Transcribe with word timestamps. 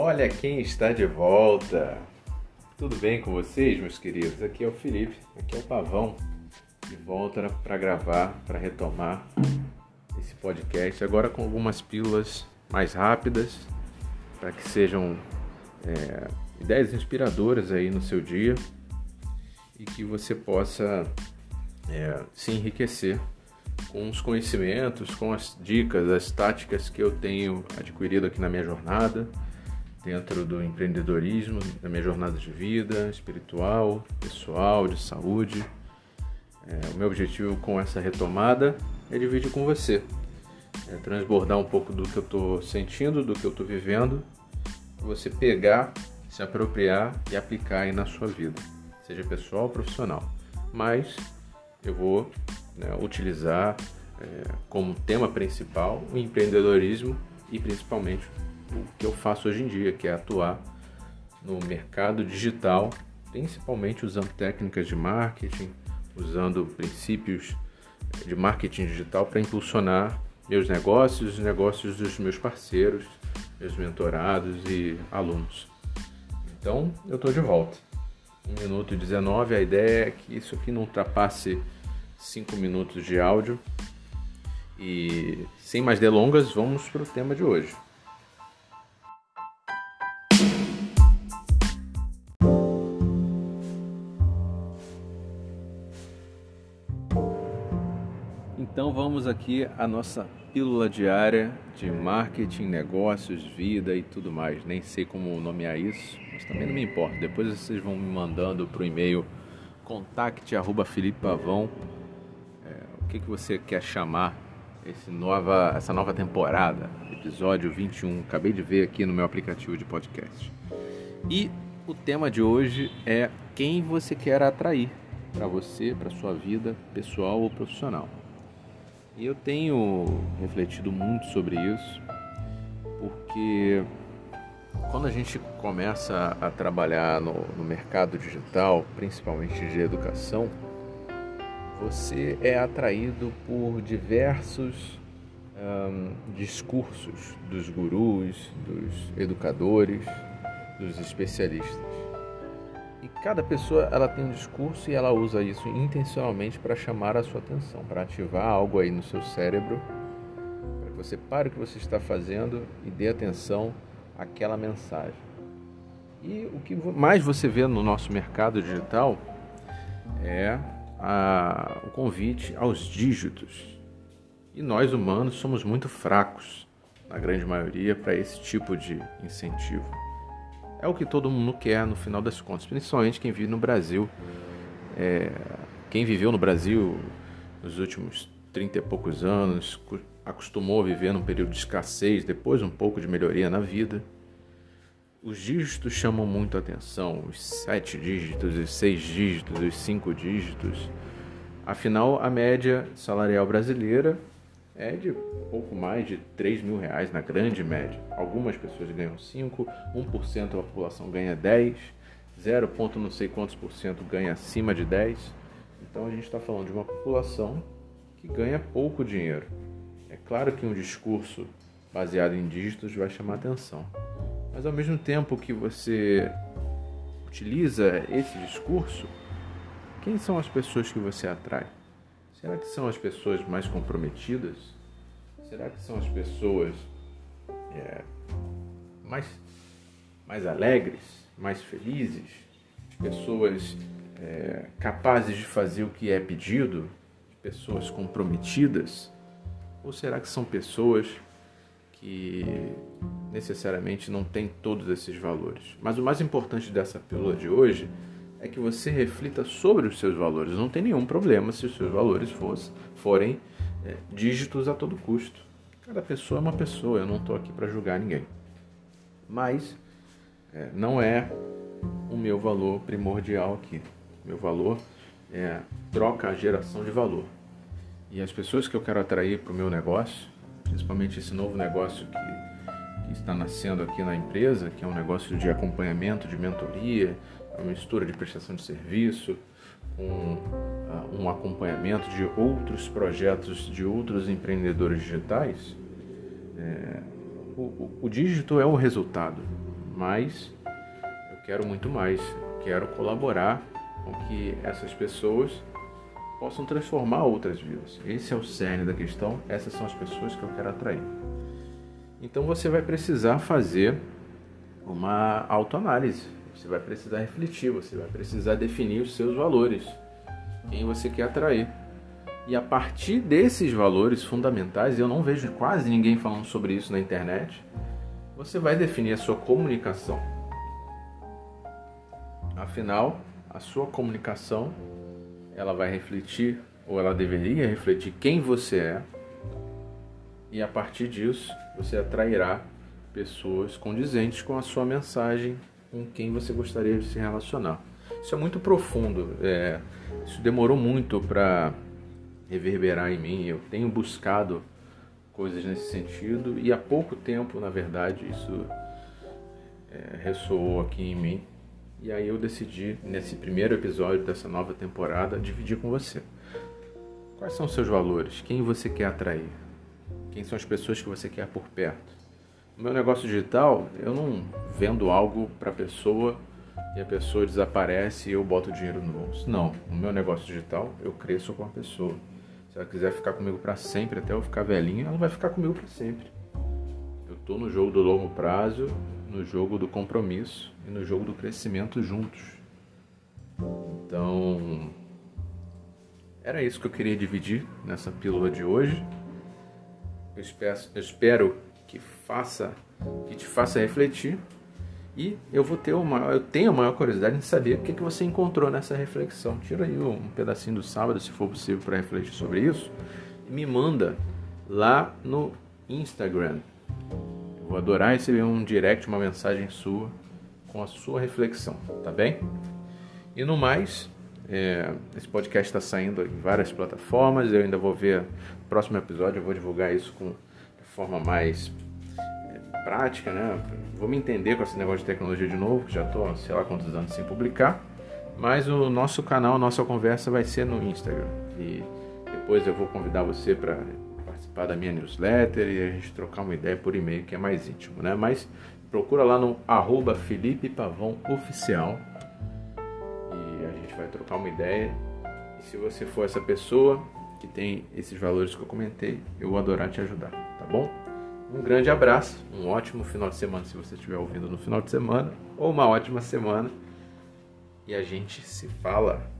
Olha 0.00 0.28
quem 0.28 0.60
está 0.60 0.92
de 0.92 1.04
volta! 1.04 1.98
Tudo 2.76 2.94
bem 2.94 3.20
com 3.20 3.32
vocês, 3.32 3.80
meus 3.80 3.98
queridos? 3.98 4.40
Aqui 4.40 4.62
é 4.62 4.68
o 4.68 4.72
Felipe, 4.72 5.16
aqui 5.36 5.56
é 5.56 5.58
o 5.58 5.62
Pavão, 5.64 6.14
de 6.88 6.94
volta 6.94 7.50
para 7.64 7.76
gravar, 7.76 8.40
para 8.46 8.60
retomar 8.60 9.26
esse 10.20 10.36
podcast, 10.36 11.02
agora 11.02 11.28
com 11.28 11.42
algumas 11.42 11.82
pílulas 11.82 12.46
mais 12.70 12.92
rápidas, 12.92 13.58
para 14.38 14.52
que 14.52 14.68
sejam 14.68 15.18
é, 15.84 16.28
ideias 16.60 16.94
inspiradoras 16.94 17.72
aí 17.72 17.90
no 17.90 18.00
seu 18.00 18.20
dia 18.20 18.54
e 19.80 19.84
que 19.84 20.04
você 20.04 20.32
possa 20.32 21.12
é, 21.90 22.22
se 22.32 22.52
enriquecer 22.52 23.18
com 23.88 24.08
os 24.08 24.20
conhecimentos, 24.20 25.12
com 25.16 25.32
as 25.32 25.58
dicas, 25.60 26.08
as 26.08 26.30
táticas 26.30 26.88
que 26.88 27.02
eu 27.02 27.10
tenho 27.10 27.64
adquirido 27.76 28.28
aqui 28.28 28.40
na 28.40 28.48
minha 28.48 28.62
jornada, 28.62 29.28
dentro 30.04 30.44
do 30.44 30.62
empreendedorismo, 30.62 31.60
da 31.82 31.88
minha 31.88 32.02
jornada 32.02 32.38
de 32.38 32.50
vida, 32.50 33.08
espiritual, 33.08 34.04
pessoal, 34.20 34.86
de 34.86 35.00
saúde. 35.00 35.64
É, 36.66 36.94
o 36.94 36.98
meu 36.98 37.06
objetivo 37.06 37.56
com 37.56 37.80
essa 37.80 38.00
retomada 38.00 38.76
é 39.10 39.18
dividir 39.18 39.50
com 39.50 39.64
você, 39.64 40.02
é 40.88 40.96
transbordar 40.96 41.58
um 41.58 41.64
pouco 41.64 41.92
do 41.92 42.02
que 42.02 42.16
eu 42.16 42.22
estou 42.22 42.62
sentindo, 42.62 43.24
do 43.24 43.32
que 43.32 43.44
eu 43.44 43.50
estou 43.50 43.66
vivendo, 43.66 44.22
você 44.98 45.30
pegar, 45.30 45.92
se 46.28 46.42
apropriar 46.42 47.14
e 47.30 47.36
aplicar 47.36 47.80
aí 47.80 47.92
na 47.92 48.04
sua 48.04 48.26
vida, 48.26 48.60
seja 49.06 49.24
pessoal 49.24 49.64
ou 49.64 49.68
profissional. 49.70 50.30
Mas 50.72 51.16
eu 51.84 51.94
vou 51.94 52.30
né, 52.76 52.94
utilizar 53.00 53.76
é, 54.20 54.42
como 54.68 54.94
tema 54.94 55.28
principal 55.28 56.02
o 56.12 56.18
empreendedorismo 56.18 57.16
e 57.50 57.58
principalmente 57.58 58.28
o 58.72 58.84
que 58.98 59.06
eu 59.06 59.12
faço 59.12 59.48
hoje 59.48 59.62
em 59.62 59.68
dia, 59.68 59.92
que 59.92 60.08
é 60.08 60.12
atuar 60.12 60.60
no 61.42 61.58
mercado 61.66 62.24
digital, 62.24 62.90
principalmente 63.30 64.04
usando 64.04 64.28
técnicas 64.34 64.86
de 64.86 64.96
marketing, 64.96 65.70
usando 66.16 66.66
princípios 66.76 67.56
de 68.26 68.34
marketing 68.34 68.86
digital 68.86 69.26
para 69.26 69.40
impulsionar 69.40 70.20
meus 70.48 70.68
negócios, 70.68 71.34
os 71.34 71.38
negócios 71.38 71.96
dos 71.96 72.18
meus 72.18 72.38
parceiros, 72.38 73.04
meus 73.60 73.76
mentorados 73.76 74.64
e 74.68 74.98
alunos. 75.10 75.68
Então, 76.60 76.92
eu 77.06 77.16
estou 77.16 77.32
de 77.32 77.40
volta. 77.40 77.76
1 78.48 78.62
minuto 78.62 78.94
e 78.94 78.96
19, 78.96 79.54
a 79.54 79.60
ideia 79.60 80.08
é 80.08 80.10
que 80.10 80.34
isso 80.34 80.54
aqui 80.54 80.72
não 80.72 80.82
ultrapasse 80.82 81.60
5 82.16 82.56
minutos 82.56 83.04
de 83.04 83.20
áudio. 83.20 83.58
E 84.78 85.46
sem 85.60 85.82
mais 85.82 85.98
delongas, 85.98 86.52
vamos 86.52 86.88
para 86.88 87.02
o 87.02 87.06
tema 87.06 87.34
de 87.34 87.44
hoje. 87.44 87.74
Então 98.72 98.92
vamos 98.92 99.26
aqui 99.26 99.66
a 99.76 99.86
nossa 99.86 100.26
pílula 100.52 100.88
diária 100.88 101.52
de 101.76 101.90
marketing, 101.90 102.64
negócios, 102.64 103.44
vida 103.44 103.94
e 103.94 104.02
tudo 104.02 104.30
mais. 104.30 104.64
Nem 104.64 104.82
sei 104.82 105.04
como 105.04 105.40
nomear 105.40 105.78
isso, 105.78 106.18
mas 106.32 106.44
também 106.44 106.66
não 106.66 106.74
me 106.74 106.84
importa. 106.84 107.16
Depois 107.18 107.48
vocês 107.48 107.82
vão 107.82 107.96
me 107.96 108.10
mandando 108.10 108.66
para 108.66 108.82
o 108.82 108.84
e-mail 108.84 109.24
contact@filipepavão 109.84 111.68
o 113.08 113.10
que, 113.10 113.18
que 113.18 113.30
você 113.30 113.56
quer 113.56 113.82
chamar 113.82 114.36
esse 114.84 115.10
nova, 115.10 115.72
essa 115.74 115.94
nova 115.94 116.12
temporada, 116.12 116.90
episódio 117.10 117.70
21. 117.70 118.20
Acabei 118.20 118.52
de 118.52 118.60
ver 118.60 118.82
aqui 118.82 119.06
no 119.06 119.14
meu 119.14 119.24
aplicativo 119.24 119.78
de 119.78 119.84
podcast. 119.84 120.52
E 121.30 121.50
o 121.86 121.94
tema 121.94 122.30
de 122.30 122.42
hoje 122.42 122.92
é 123.06 123.30
quem 123.54 123.82
você 123.82 124.14
quer 124.14 124.42
atrair 124.42 124.90
para 125.32 125.46
você, 125.46 125.96
para 125.98 126.10
sua 126.10 126.34
vida 126.34 126.76
pessoal 126.92 127.40
ou 127.40 127.48
profissional. 127.48 128.08
E 129.18 129.26
eu 129.26 129.34
tenho 129.34 130.04
refletido 130.40 130.92
muito 130.92 131.26
sobre 131.32 131.56
isso, 131.56 132.00
porque 133.00 133.82
quando 134.92 135.08
a 135.08 135.10
gente 135.10 135.40
começa 135.60 136.36
a 136.40 136.52
trabalhar 136.52 137.20
no, 137.20 137.34
no 137.56 137.64
mercado 137.64 138.16
digital, 138.16 138.86
principalmente 138.94 139.58
de 139.66 139.80
educação, 139.80 140.48
você 141.82 142.38
é 142.40 142.60
atraído 142.60 143.32
por 143.44 143.82
diversos 143.82 144.96
um, 145.56 146.12
discursos 146.36 147.34
dos 147.50 147.68
gurus, 147.68 148.52
dos 148.64 149.20
educadores, 149.20 150.06
dos 150.78 150.96
especialistas. 151.00 151.87
E 153.02 153.08
cada 153.22 153.42
pessoa 153.42 153.88
ela 153.92 154.08
tem 154.08 154.24
um 154.24 154.32
discurso 154.32 154.90
e 154.90 154.94
ela 154.94 155.12
usa 155.12 155.42
isso 155.42 155.68
intencionalmente 155.68 156.58
para 156.58 156.74
chamar 156.74 157.16
a 157.16 157.22
sua 157.22 157.40
atenção, 157.40 157.84
para 157.84 158.02
ativar 158.02 158.46
algo 158.46 158.80
aí 158.80 158.90
no 158.90 159.02
seu 159.02 159.22
cérebro, 159.22 159.80
para 160.80 160.90
que 160.90 160.96
você 160.96 161.16
pare 161.16 161.48
o 161.48 161.52
que 161.52 161.58
você 161.58 161.78
está 161.78 162.00
fazendo 162.00 162.66
e 162.84 162.90
dê 162.90 163.08
atenção 163.08 163.72
àquela 164.18 164.56
mensagem. 164.56 165.28
E 166.22 166.50
o 166.52 166.58
que 166.58 166.74
mais 166.74 167.22
você 167.22 167.46
vê 167.46 167.66
no 167.68 167.82
nosso 167.82 168.12
mercado 168.12 168.60
digital 168.60 169.16
é 170.24 170.58
a, 170.98 171.80
o 171.84 171.90
convite 171.90 172.56
aos 172.56 172.80
dígitos. 172.80 173.78
E 174.54 174.60
nós 174.60 174.92
humanos 174.92 175.36
somos 175.36 175.62
muito 175.62 175.88
fracos, 175.88 176.66
na 177.08 177.16
grande 177.16 177.46
maioria, 177.46 177.94
para 177.94 178.16
esse 178.16 178.40
tipo 178.42 178.76
de 178.76 179.00
incentivo. 179.22 180.07
É 180.80 180.86
o 180.86 180.94
que 180.94 181.04
todo 181.04 181.28
mundo 181.30 181.52
quer 181.54 181.86
no 181.86 181.96
final 181.96 182.22
das 182.22 182.40
contas, 182.40 182.66
principalmente 182.66 183.20
quem 183.20 183.32
vive 183.32 183.48
no 183.48 183.58
Brasil. 183.58 184.08
É, 184.96 185.30
quem 185.90 186.04
viveu 186.04 186.30
no 186.30 186.38
Brasil 186.38 186.98
nos 187.62 187.78
últimos 187.78 188.28
30 188.52 188.78
e 188.78 188.82
poucos 188.82 189.24
anos, 189.24 189.80
acostumou 190.24 190.80
a 190.80 190.84
viver 190.84 191.12
num 191.12 191.22
período 191.22 191.50
de 191.50 191.58
escassez, 191.58 192.24
depois 192.24 192.62
um 192.62 192.70
pouco 192.70 193.00
de 193.00 193.08
melhoria 193.08 193.50
na 193.50 193.60
vida. 193.60 194.02
Os 195.22 195.38
dígitos 195.38 195.92
chamam 195.92 196.24
muito 196.24 196.56
a 196.56 196.60
atenção, 196.60 197.24
os 197.28 197.42
sete 197.42 197.98
dígitos, 197.98 198.56
os 198.56 198.72
seis 198.72 199.00
dígitos, 199.00 199.60
os 199.60 199.76
cinco 199.76 200.14
dígitos. 200.14 200.88
Afinal, 201.66 202.22
a 202.22 202.30
média 202.30 202.88
salarial 202.94 203.46
brasileira 203.46 204.18
é 204.78 204.92
de 204.92 205.12
pouco 205.50 205.74
mais 205.74 206.06
de 206.06 206.18
3 206.36 206.62
mil 206.62 206.78
reais 206.78 207.12
na 207.12 207.20
grande 207.20 207.64
média. 207.64 208.00
Algumas 208.12 208.56
pessoas 208.56 208.90
ganham 208.92 209.18
5, 209.18 209.66
1% 209.94 210.42
da 210.42 210.62
população 210.62 211.10
ganha 211.10 211.34
10, 211.34 211.76
0, 212.40 212.70
não 212.96 213.10
sei 213.10 213.26
quantos 213.26 213.56
por 213.56 213.72
cento 213.72 214.04
ganha 214.04 214.32
acima 214.32 214.72
de 214.72 214.84
10. 214.84 215.34
Então 215.82 216.06
a 216.06 216.10
gente 216.10 216.22
está 216.22 216.38
falando 216.38 216.66
de 216.66 216.72
uma 216.72 216.84
população 216.84 217.62
que 218.18 218.28
ganha 218.28 218.60
pouco 218.60 219.04
dinheiro. 219.04 219.46
É 220.08 220.16
claro 220.16 220.52
que 220.52 220.64
um 220.64 220.72
discurso 220.72 221.46
baseado 221.92 222.34
em 222.34 222.46
dígitos 222.46 222.94
vai 222.94 223.10
chamar 223.10 223.34
atenção. 223.34 223.84
Mas 224.54 224.64
ao 224.64 224.72
mesmo 224.72 224.96
tempo 224.96 225.36
que 225.36 225.52
você 225.52 226.30
utiliza 227.26 228.04
esse 228.08 228.38
discurso, 228.38 229.08
quem 230.02 230.18
são 230.18 230.38
as 230.38 230.48
pessoas 230.48 230.92
que 230.92 230.98
você 231.00 231.26
atrai? 231.26 231.66
Será 232.40 232.56
que 232.56 232.66
são 232.66 232.86
as 232.86 232.96
pessoas 232.96 233.46
mais 233.48 233.66
comprometidas? 233.66 234.56
Será 235.48 235.68
que 235.70 235.80
são 235.80 235.96
as 235.96 236.08
pessoas 236.08 236.74
é, 237.74 238.02
mais, 239.04 239.26
mais 240.26 240.46
alegres, 240.46 241.00
mais 241.36 241.60
felizes? 241.62 242.30
Pessoas 243.02 243.76
é, 244.20 244.66
capazes 244.78 245.36
de 245.36 245.44
fazer 245.44 245.82
o 245.82 245.90
que 245.90 246.10
é 246.10 246.20
pedido? 246.20 246.88
Pessoas 247.42 247.90
comprometidas? 247.90 249.12
Ou 249.82 249.92
será 249.92 250.20
que 250.20 250.28
são 250.28 250.44
pessoas 250.44 251.08
que 251.92 252.44
necessariamente 253.32 254.10
não 254.10 254.22
tem 254.22 254.48
todos 254.62 254.88
esses 254.88 255.16
valores. 255.18 255.76
Mas 255.80 255.98
o 255.98 256.02
mais 256.02 256.20
importante 256.20 256.70
dessa 256.70 256.98
pílula 256.98 257.34
de 257.34 257.48
hoje 257.48 257.88
é 258.40 258.48
que 258.48 258.60
você 258.60 258.90
reflita 258.90 259.44
sobre 259.44 259.86
os 259.86 259.98
seus 259.98 260.16
valores. 260.16 260.52
Não 260.52 260.68
tem 260.68 260.82
nenhum 260.82 261.04
problema 261.04 261.52
se 261.52 261.66
os 261.66 261.76
seus 261.76 261.90
valores 261.90 262.30
fosse, 262.30 262.70
forem 262.96 263.40
é, 263.84 263.96
dígitos 264.12 264.68
a 264.68 264.74
todo 264.74 264.96
custo. 264.96 265.40
Cada 265.82 266.02
pessoa 266.02 266.38
é 266.38 266.42
uma 266.42 266.52
pessoa, 266.52 267.00
eu 267.00 267.06
não 267.06 267.16
estou 267.16 267.34
aqui 267.34 267.52
para 267.52 267.66
julgar 267.66 267.98
ninguém. 267.98 268.26
Mas 269.28 269.76
é, 270.52 270.70
não 270.74 271.00
é 271.00 271.30
o 272.10 272.16
meu 272.16 272.38
valor 272.38 272.80
primordial 272.80 273.54
aqui. 273.54 273.80
Meu 274.24 274.36
valor 274.36 274.78
é 275.32 275.60
troca 275.90 276.28
a 276.28 276.34
geração 276.34 276.84
de 276.84 276.90
valor. 276.90 277.24
E 278.10 278.22
as 278.22 278.32
pessoas 278.32 278.66
que 278.66 278.74
eu 278.74 278.80
quero 278.80 279.00
atrair 279.00 279.40
para 279.40 279.52
o 279.52 279.54
meu 279.54 279.68
negócio, 279.68 280.28
principalmente 280.64 281.18
esse 281.18 281.34
novo 281.34 281.56
negócio 281.56 282.06
que, 282.06 283.06
que 283.06 283.12
está 283.12 283.34
nascendo 283.34 283.82
aqui 283.82 284.02
na 284.02 284.14
empresa, 284.14 284.70
que 284.70 284.84
é 284.84 284.88
um 284.88 284.94
negócio 284.94 285.36
de 285.36 285.50
acompanhamento, 285.50 286.26
de 286.26 286.36
mentoria, 286.36 287.16
uma 287.58 287.70
mistura 287.70 288.06
de 288.06 288.12
prestação 288.12 288.54
de 288.54 288.62
serviço, 288.62 289.36
com 289.96 290.04
uh, 290.04 291.20
um 291.20 291.28
acompanhamento 291.28 292.08
de 292.10 292.24
outros 292.36 292.88
projetos 292.88 293.66
de 293.66 293.84
outros 293.84 294.28
empreendedores 294.28 295.02
digitais, 295.02 295.76
é, 296.56 297.00
o, 297.56 297.90
o, 298.02 298.08
dígito 298.08 298.60
é 298.60 298.64
o 298.64 298.74
resultado, 298.74 299.42
mas 299.96 300.52
eu 301.30 301.36
quero 301.44 301.66
muito 301.66 301.88
mais. 301.88 302.20
Quero 302.62 302.88
colaborar 302.88 303.62
com 304.04 304.12
que 304.26 304.56
essas 304.62 304.92
pessoas 304.92 305.62
possam 306.38 306.64
transformar 306.64 307.24
outras 307.24 307.60
vidas. 307.60 308.00
Esse 308.04 308.32
é 308.32 308.36
o 308.36 308.44
cerne 308.44 308.84
da 308.84 308.92
questão, 308.92 309.40
essas 309.48 309.72
são 309.72 309.86
as 309.86 309.94
pessoas 309.94 310.36
que 310.36 310.42
eu 310.42 310.48
quero 310.50 310.68
atrair. 310.68 311.02
Então 312.20 312.42
você 312.42 312.68
vai 312.68 312.82
precisar 312.82 313.38
fazer 313.38 313.98
uma 314.84 315.46
autoanálise, 315.48 316.26
você 316.58 316.66
vai 316.66 316.80
precisar 316.80 317.20
refletir, 317.20 317.70
você 317.70 317.96
vai 317.96 318.08
precisar 318.08 318.56
definir 318.56 319.00
os 319.00 319.14
seus 319.14 319.36
valores, 319.36 319.86
quem 320.68 320.84
você 320.84 321.08
quer 321.08 321.22
atrair. 321.22 321.68
E 322.48 322.56
a 322.56 322.60
partir 322.60 323.20
desses 323.20 323.72
valores 323.72 324.24
fundamentais, 324.24 324.98
eu 324.98 325.06
não 325.06 325.22
vejo 325.22 325.52
quase 325.52 325.88
ninguém 325.88 326.18
falando 326.18 326.46
sobre 326.46 326.74
isso 326.74 326.90
na 326.90 326.98
internet, 326.98 327.64
você 328.36 328.58
vai 328.58 328.74
definir 328.74 329.12
a 329.12 329.16
sua 329.16 329.36
comunicação. 329.36 330.20
Afinal, 332.56 333.20
a 333.48 333.60
sua 333.60 333.86
comunicação 333.86 334.72
ela 335.54 335.72
vai 335.72 335.90
refletir 335.92 336.58
ou 336.88 336.98
ela 336.98 337.14
deveria 337.14 337.68
refletir 337.68 338.12
quem 338.18 338.40
você 338.40 338.78
é. 338.78 339.02
E 340.50 340.60
a 340.60 340.66
partir 340.66 341.06
disso, 341.06 341.52
você 341.76 341.98
atrairá 341.98 342.62
pessoas 343.12 343.76
condizentes 343.76 344.42
com 344.42 344.58
a 344.58 344.62
sua 344.62 344.84
mensagem, 344.84 345.56
com 345.90 346.06
quem 346.06 346.32
você 346.32 346.52
gostaria 346.52 346.98
de 346.98 347.06
se 347.06 347.18
relacionar. 347.18 347.82
Isso 348.22 348.34
é 348.34 348.38
muito 348.38 348.60
profundo. 348.60 349.36
É, 349.42 349.80
isso 350.26 350.40
demorou 350.40 350.76
muito 350.76 351.20
para 351.20 351.72
reverberar 352.48 353.10
em 353.10 353.18
mim. 353.18 353.46
Eu 353.46 353.60
tenho 353.70 353.88
buscado 353.88 354.62
coisas 355.32 355.64
nesse 355.64 355.90
sentido 355.90 356.58
e 356.58 356.72
há 356.72 356.76
pouco 356.76 357.14
tempo, 357.14 357.60
na 357.60 357.70
verdade, 357.70 358.28
isso 358.28 358.66
é, 359.90 360.16
ressoou 360.16 360.80
aqui 360.80 361.02
em 361.02 361.14
mim. 361.14 361.42
E 362.00 362.12
aí 362.12 362.28
eu 362.28 362.38
decidi, 362.38 362.96
nesse 363.02 363.36
primeiro 363.36 363.74
episódio 363.74 364.24
dessa 364.24 364.48
nova 364.48 364.72
temporada, 364.72 365.38
dividir 365.38 365.78
com 365.78 365.90
você. 365.90 366.22
Quais 367.38 367.52
são 367.54 367.66
os 367.66 367.74
seus 367.74 367.88
valores? 367.88 368.40
Quem 368.40 368.62
você 368.62 368.88
quer 368.88 369.06
atrair? 369.06 369.48
Quem 370.30 370.44
são 370.44 370.56
as 370.56 370.64
pessoas 370.64 371.00
que 371.00 371.08
você 371.08 371.28
quer 371.28 371.46
por 371.46 371.62
perto? 371.68 372.17
Meu 372.78 372.92
negócio 372.92 373.26
digital, 373.26 373.88
eu 373.98 374.14
não 374.14 374.44
vendo 374.78 375.10
algo 375.10 375.50
para 375.58 375.72
a 375.72 375.74
pessoa 375.74 376.38
e 376.96 377.00
a 377.00 377.04
pessoa 377.04 377.44
desaparece 377.44 378.30
e 378.30 378.34
eu 378.34 378.44
boto 378.44 378.70
dinheiro 378.70 379.02
no 379.02 379.12
bolso. 379.12 379.50
Não, 379.50 379.74
no 379.90 379.96
meu 379.96 380.12
negócio 380.12 380.46
digital, 380.46 380.94
eu 381.02 381.10
cresço 381.10 381.52
com 381.52 381.64
a 381.64 381.68
pessoa. 381.68 382.14
Se 382.70 382.78
ela 382.78 382.86
quiser 382.86 383.10
ficar 383.10 383.32
comigo 383.32 383.58
para 383.58 383.74
sempre, 383.74 384.20
até 384.20 384.32
eu 384.32 384.40
ficar 384.40 384.62
velhinho, 384.62 385.08
ela 385.08 385.16
vai 385.16 385.28
ficar 385.28 385.50
comigo 385.50 385.74
para 385.74 385.88
sempre. 385.88 386.30
Eu 387.28 387.34
estou 387.34 387.58
no 387.58 387.68
jogo 387.68 387.90
do 387.90 388.00
longo 388.00 388.28
prazo, 388.30 388.86
no 389.28 389.44
jogo 389.44 389.76
do 389.76 389.88
compromisso 389.88 390.72
e 390.86 390.90
no 390.92 391.04
jogo 391.04 391.24
do 391.24 391.34
crescimento 391.34 392.00
juntos. 392.00 392.60
Então, 394.06 394.90
era 396.44 396.62
isso 396.62 396.78
que 396.78 396.86
eu 396.86 396.92
queria 396.92 397.16
dividir 397.16 397.66
nessa 397.84 398.12
pílula 398.12 398.48
de 398.48 398.62
hoje. 398.62 399.04
Eu 400.36 400.42
espero, 400.42 400.78
eu 400.94 401.00
espero 401.00 401.67
que 401.88 401.98
faça, 401.98 402.72
que 403.26 403.34
te 403.34 403.46
faça 403.46 403.80
refletir. 403.80 404.38
E 405.16 405.36
eu 405.52 405.64
vou 405.64 405.76
ter 405.76 405.94
uma, 405.94 406.18
eu 406.30 406.38
tenho 406.38 406.70
a 406.70 406.72
maior 406.72 406.92
curiosidade 406.92 407.36
em 407.36 407.40
saber 407.40 407.74
o 407.74 407.78
que, 407.78 407.92
que 407.92 408.02
você 408.02 408.22
encontrou 408.24 408.70
nessa 408.70 408.94
reflexão. 408.94 409.58
Tira 409.58 409.84
aí 409.84 409.98
um 409.98 410.28
pedacinho 410.36 410.76
do 410.76 410.82
sábado, 410.82 411.18
se 411.18 411.32
for 411.32 411.48
possível, 411.48 411.82
para 411.84 411.96
refletir 411.96 412.32
sobre 412.32 412.60
isso. 412.60 412.88
E 413.48 413.52
me 413.52 413.66
manda 413.66 414.16
lá 414.68 415.12
no 415.24 415.50
Instagram. 415.88 416.58
Eu 417.58 417.66
vou 417.66 417.78
adorar 417.78 418.12
receber 418.12 418.44
um 418.44 418.62
direct, 418.62 419.08
uma 419.08 419.18
mensagem 419.18 419.68
sua 419.68 420.08
com 420.68 420.82
a 420.82 420.86
sua 420.86 421.20
reflexão, 421.20 421.74
tá 422.04 422.12
bem? 422.12 422.38
E 423.34 423.44
no 423.44 423.56
mais, 423.56 424.08
é, 424.48 424.92
esse 425.16 425.26
podcast 425.26 425.68
está 425.68 425.80
saindo 425.80 426.22
em 426.22 426.40
várias 426.40 426.70
plataformas. 426.70 427.52
Eu 427.52 427.62
ainda 427.62 427.78
vou 427.78 427.94
ver 427.94 428.20
no 428.20 428.68
próximo 428.68 428.98
episódio, 428.98 429.40
eu 429.40 429.42
vou 429.42 429.54
divulgar 429.54 429.94
isso 429.94 430.12
com, 430.18 430.34
forma 430.98 431.20
mais 431.20 431.70
é, 432.18 432.82
prática, 432.82 433.32
né? 433.32 433.56
Vou 434.00 434.08
me 434.08 434.16
entender 434.16 434.56
com 434.56 434.64
esse 434.64 434.76
negócio 434.76 434.98
de 434.98 435.04
tecnologia 435.04 435.46
de 435.46 435.56
novo, 435.56 435.84
que 435.84 435.92
já 435.92 436.02
estou, 436.04 436.34
sei 436.34 436.52
lá 436.52 436.64
quantos 436.64 436.92
anos 436.92 437.12
sem 437.12 437.24
publicar. 437.24 437.80
Mas 438.36 438.66
o 438.66 438.90
nosso 438.90 439.22
canal, 439.22 439.54
a 439.54 439.58
nossa 439.60 439.84
conversa 439.84 440.28
vai 440.28 440.42
ser 440.42 440.66
no 440.66 440.82
Instagram. 440.82 441.28
E 441.56 441.84
depois 442.24 442.66
eu 442.66 442.74
vou 442.74 442.88
convidar 442.88 443.22
você 443.22 443.54
para 443.54 443.78
participar 444.26 444.66
da 444.66 444.74
minha 444.74 444.92
newsletter 444.92 445.68
e 445.68 445.88
a 445.88 445.90
gente 445.92 446.12
trocar 446.12 446.42
uma 446.42 446.54
ideia 446.54 446.76
por 446.76 446.96
e-mail, 446.96 447.22
que 447.22 447.34
é 447.34 447.38
mais 447.38 447.68
íntimo, 447.68 448.02
né? 448.02 448.16
Mas 448.16 448.48
procura 448.90 449.22
lá 449.22 449.38
no 449.38 449.56
arroba 449.68 450.16
Felipe 450.16 450.68
Pavão 450.68 451.16
Oficial 451.28 451.96
e 453.32 453.64
a 453.64 453.70
gente 453.70 453.94
vai 453.96 454.08
trocar 454.08 454.34
uma 454.34 454.48
ideia. 454.48 454.92
E 455.60 455.62
se 455.62 455.76
você 455.76 456.04
for 456.04 456.24
essa 456.24 456.40
pessoa 456.40 457.00
que 457.40 457.46
tem 457.46 457.84
esses 457.94 458.18
valores 458.18 458.54
que 458.56 458.62
eu 458.62 458.66
comentei, 458.66 459.20
eu 459.38 459.50
vou 459.50 459.58
adorar 459.58 459.88
te 459.90 460.00
ajudar, 460.00 460.30
bom? 460.70 460.90
Um 461.52 461.62
grande 461.62 461.90
abraço, 461.90 462.44
um 462.52 462.68
ótimo 462.68 463.02
final 463.02 463.30
de 463.30 463.36
semana 463.36 463.64
se 463.64 463.76
você 463.76 463.94
estiver 463.94 464.18
ouvindo 464.18 464.48
no 464.48 464.58
final 464.58 464.82
de 464.82 464.90
semana, 464.90 465.32
ou 465.56 465.70
uma 465.70 465.88
ótima 465.88 466.20
semana. 466.20 466.70
E 467.86 467.94
a 467.94 468.02
gente 468.02 468.42
se 468.42 468.68
fala. 468.68 469.37